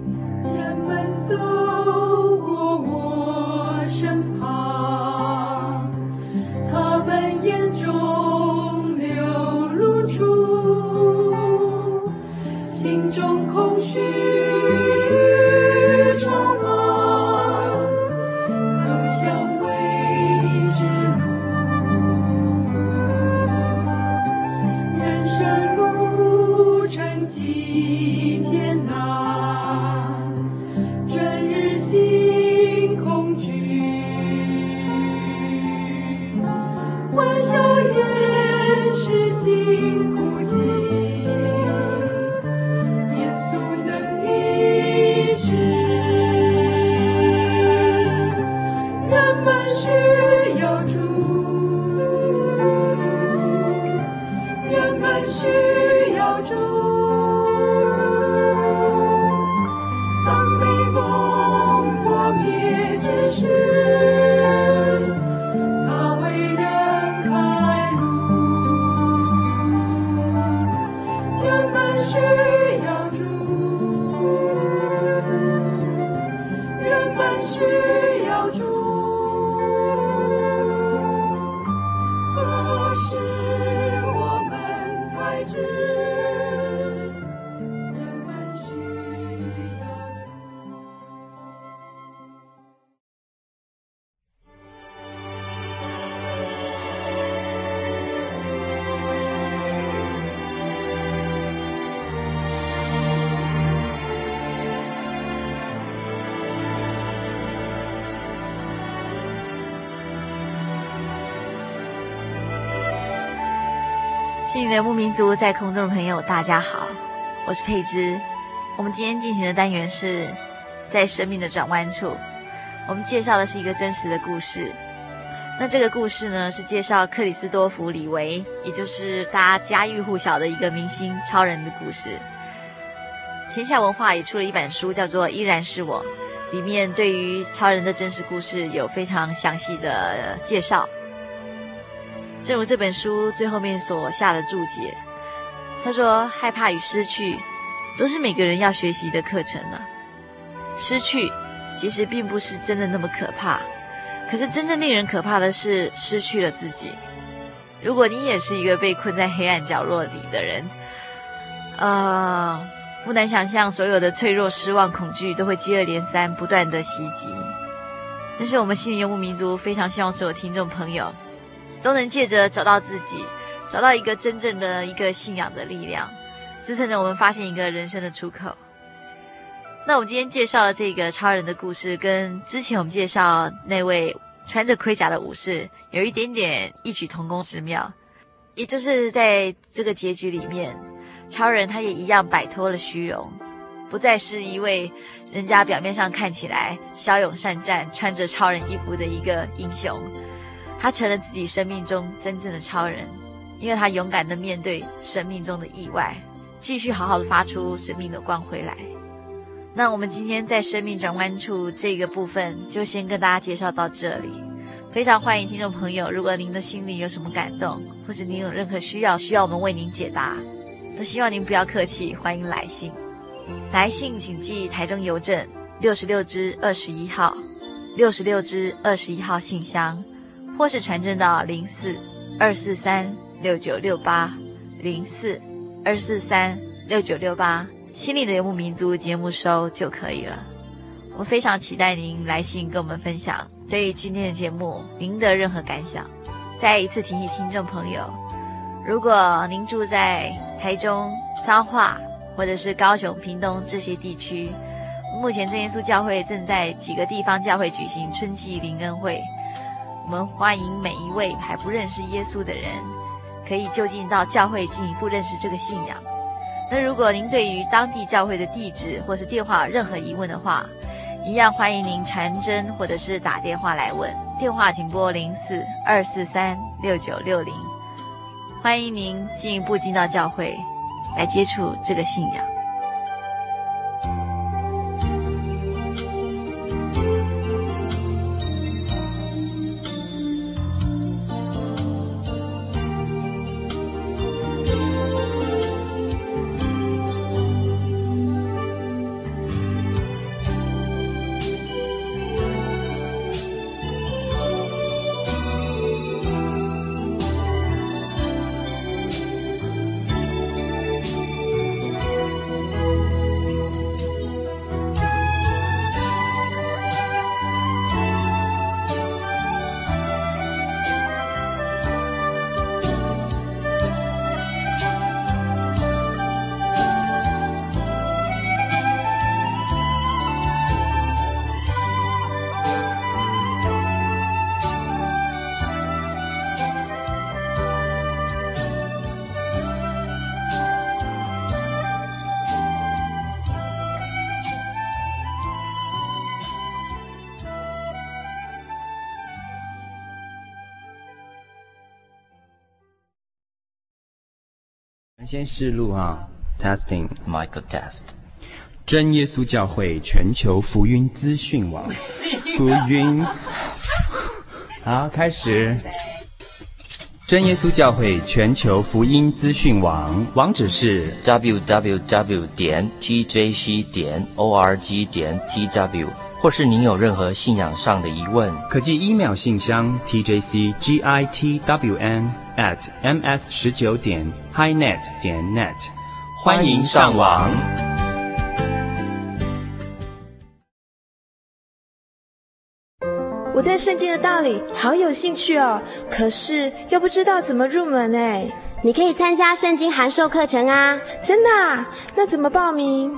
[0.56, 1.38] 人们走
[2.38, 5.92] 过我身旁，
[6.72, 11.36] 他们眼中流露出
[12.66, 14.00] 心中空虚。
[115.16, 116.90] 族在空中的朋友，大家好，
[117.48, 118.20] 我是佩芝。
[118.76, 120.30] 我们今天进行的单元是
[120.90, 122.14] 在生命的转弯处，
[122.86, 124.70] 我们介绍的是一个真实的故事。
[125.58, 132.20] 那这个故事呢，是介绍克里斯多弗·李维，也就是大家家喻户晓的一个明星超人的故事。
[133.54, 136.04] 天下文化也出了一本书，叫做《依然是我》，
[136.54, 140.90] 里面对于超人的真实故事有非常详细的介绍。
[142.44, 144.94] 正如这本书最后面所下的注解，
[145.86, 147.38] 他说：“害怕与失去，
[147.96, 149.80] 都是每个人要学习的课程呢、
[150.76, 151.32] 失去
[151.78, 153.62] 其实并不是真的那么可怕。”
[154.28, 156.92] 可是真正令人可怕的是失去了自己。
[157.84, 160.68] 如果你也是一个被困在黑暗角落里的人，
[161.78, 162.60] 呃，
[163.06, 167.28] 不难想象，所有的脆弱、失望、恐惧都会接二连三、不断的袭击。
[168.40, 171.14] 但是我们心灵游牧民族非常希望所有听众朋友
[171.84, 173.24] 都能借着找到自己，
[173.70, 176.10] 找到一个真正的一个信仰的力量，
[176.62, 178.56] 支撑着我们发现一个人生的出口。
[179.88, 184.16] 那我们今天介绍的这个超人的故事，跟之前我们介绍那位
[184.48, 187.92] 穿着盔甲的武士有一点点异曲同工之妙，
[188.56, 190.76] 也就是在这个结局里面，
[191.30, 193.32] 超人他也一样摆脱了虚荣，
[193.92, 194.92] 不再是一位
[195.32, 200.00] 人家表面上看起来骁勇善战、穿着超人衣服的一个英雄，
[200.80, 203.08] 他成了自己生命中真正的超人，
[203.66, 206.16] 因为他勇敢地面对生命中的意外，
[206.60, 208.78] 继续好好的发出生命的光辉来。
[209.74, 214.30] 那我们今天在生命转弯处这个部分，就先跟大家介绍到这里。
[214.92, 220.38] 非常欢迎听众朋友，如果您的心里有什么感动，或是您有任何需要，需要我们为您解答，
[220.96, 222.92] 都希望您不要客气，欢迎来信。
[223.74, 225.44] 来信请寄台中邮政
[225.82, 227.36] 六十六支二十一号，
[227.98, 230.06] 六十六支二十一号信箱，
[230.56, 231.96] 或是传真到零四
[232.40, 233.12] 二四三
[233.42, 234.34] 六九六八
[234.82, 235.40] 零四
[235.84, 236.58] 二四三
[236.88, 237.66] 六九六八。
[237.92, 240.38] 心灵的游牧民族节目收就可以了。
[241.18, 246.06] 我非常期待您来信跟我们分享对于今天的节目您的任何感想。
[246.60, 248.14] 再一次提醒听众朋友，
[248.86, 250.30] 如果您住在
[250.62, 251.10] 台中、
[251.46, 251.98] 彰化
[252.36, 254.50] 或者是高雄、屏东这些地区，
[255.22, 259.22] 目前真耶稣教会正在几个地方教会举行春季灵恩会。
[260.06, 262.64] 我们欢迎每一位还不认识耶稣的人，
[263.48, 265.98] 可以就近到教会进一步认识这个信仰。
[266.72, 270.66] 那如果您对于当地教会的地址或是电话有任何疑问的话，
[271.26, 274.12] 一样欢迎您传真或者是打电话来问。
[274.40, 277.54] 电话请拨零四二四三六九六零。
[278.64, 280.58] 欢迎您进一步进到教会
[281.16, 282.55] 来接触这个信仰。
[355.26, 356.28] 先试录啊
[356.62, 358.02] ，testing Michael test，
[358.86, 361.90] 真耶稣教会全球福音资讯网，
[362.56, 363.26] 福音，
[364.86, 365.76] 好，开始。
[367.28, 376.08] 真耶稣教会全球福音资讯网，网址是 www 点 tjc 点 org 点 tw，
[376.40, 381.04] 或是您有任何信仰上的疑问，可寄 email 信箱 tjcgitwn
[382.58, 385.74] at ms 十九点 highnet 点 net，
[386.44, 387.50] 欢迎上网。
[393.56, 395.82] 我对圣经的道理好有兴趣哦，
[396.12, 398.48] 可是又不知道怎么入门哎。
[398.84, 401.00] 你可以参加圣经函授课程啊！
[401.24, 401.90] 真的啊？
[402.16, 403.18] 那怎么报名？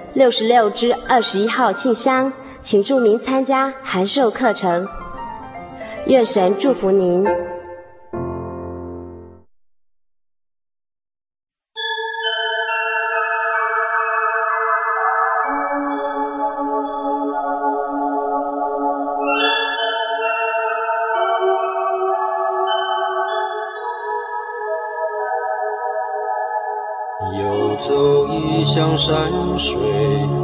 [0.13, 4.87] 六十六之二十一号信箱，请注明参加函授课程。
[6.07, 7.25] 愿神祝福您。
[27.33, 29.79] 游走异乡山水，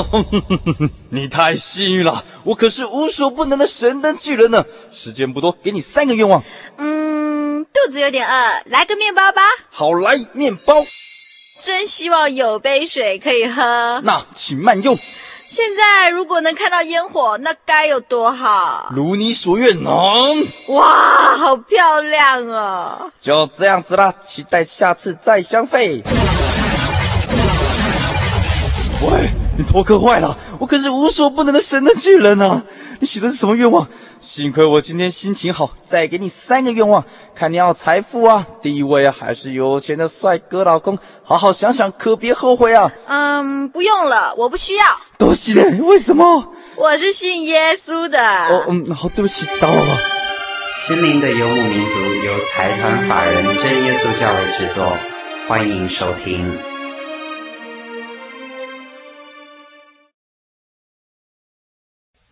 [0.00, 0.24] 哦，
[1.10, 4.64] 你太幸运了，我可是无所不能的神灯巨人呢。
[4.92, 6.42] 时间不多，给你三个愿望。
[6.78, 9.42] 嗯，肚子有点饿，来个面包吧。
[9.70, 10.74] 好，来面包。
[11.60, 14.00] 真希望有杯水可以喝。
[14.02, 14.96] 那请慢用。
[14.96, 18.90] 现在如果能看到烟火，那该有多好。
[18.94, 19.92] 如你所愿，能。
[20.68, 23.10] 哇，好漂亮哦。
[23.20, 26.02] 就这样子啦，期待下次再相会。
[29.02, 29.39] 喂。
[29.60, 32.64] 你头壳坏了，我可是无所不能的神的巨人啊！
[32.98, 33.86] 你许的是什么愿望？
[34.18, 37.04] 幸亏我今天心情好，再给你三个愿望，
[37.34, 40.98] 看你要财富啊、地位啊，还是有钱的帅哥老公？
[41.22, 42.90] 好好想想，可别后悔啊！
[43.06, 44.84] 嗯，不用了，我不需要。
[45.18, 46.54] 多谢你，为什么？
[46.76, 48.18] 我是信耶稣的。
[48.18, 49.98] 哦，嗯，好，对不起，打扰了。
[50.78, 54.96] 心灵的游牧民族由财团法人真耶稣教会制作，
[55.46, 56.69] 欢迎收听。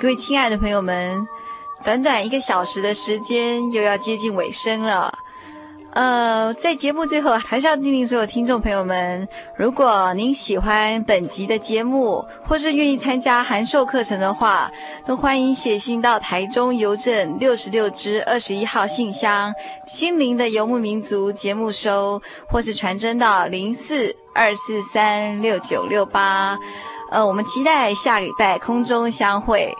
[0.00, 1.28] 各位亲爱的朋友们，
[1.84, 5.12] 短短一个小时的时间又要接近尾声了。
[5.92, 9.28] 呃，在节目最后，还是要叮咛所有听众朋友们：
[9.58, 14.70] 如果您喜欢本集的节目，或是愿意参加函授课程的话，
[15.04, 19.52] 都欢迎写信到台中邮政六十六支二十一号信箱
[19.86, 26.58] “心灵的游牧民族”节目收，或是传真到零四二四三六九六八。
[27.10, 29.74] 呃，我们期待下礼拜空中相会。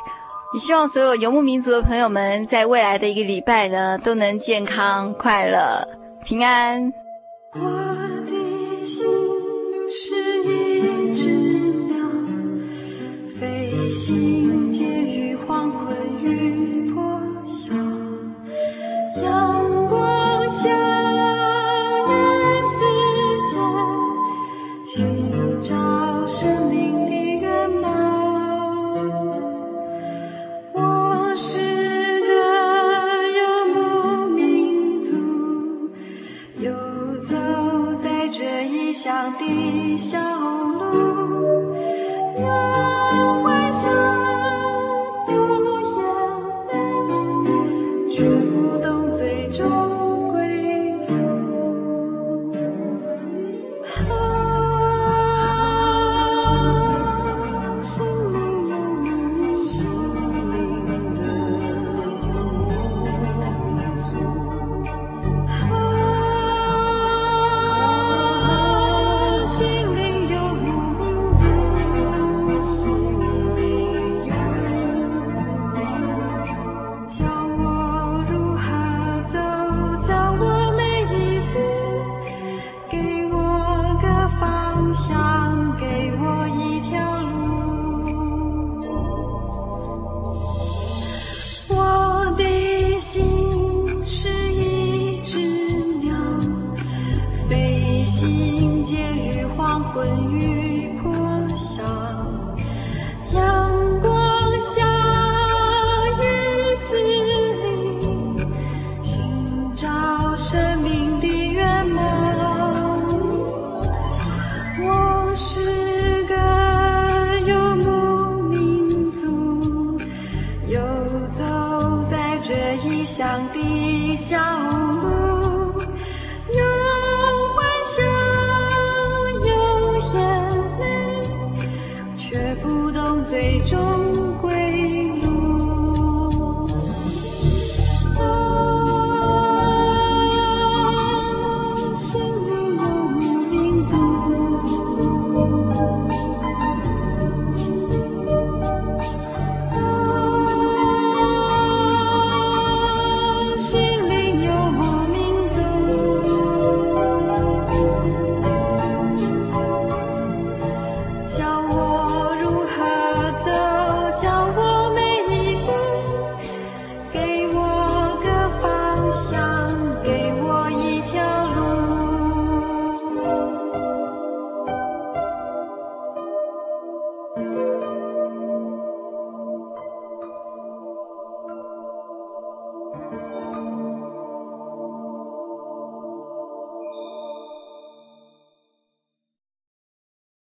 [0.52, 5.86] 也希望所有游牧民族的朋友们，在未来的一个礼拜呢，都能健康、快乐、
[6.24, 6.92] 平安。
[7.54, 9.06] 我的心
[9.88, 11.28] 是一只
[11.86, 12.04] 鸟，
[13.38, 17.72] 飞行介于黄昏与破晓，
[19.22, 21.09] 阳光下。
[40.00, 40.59] 笑。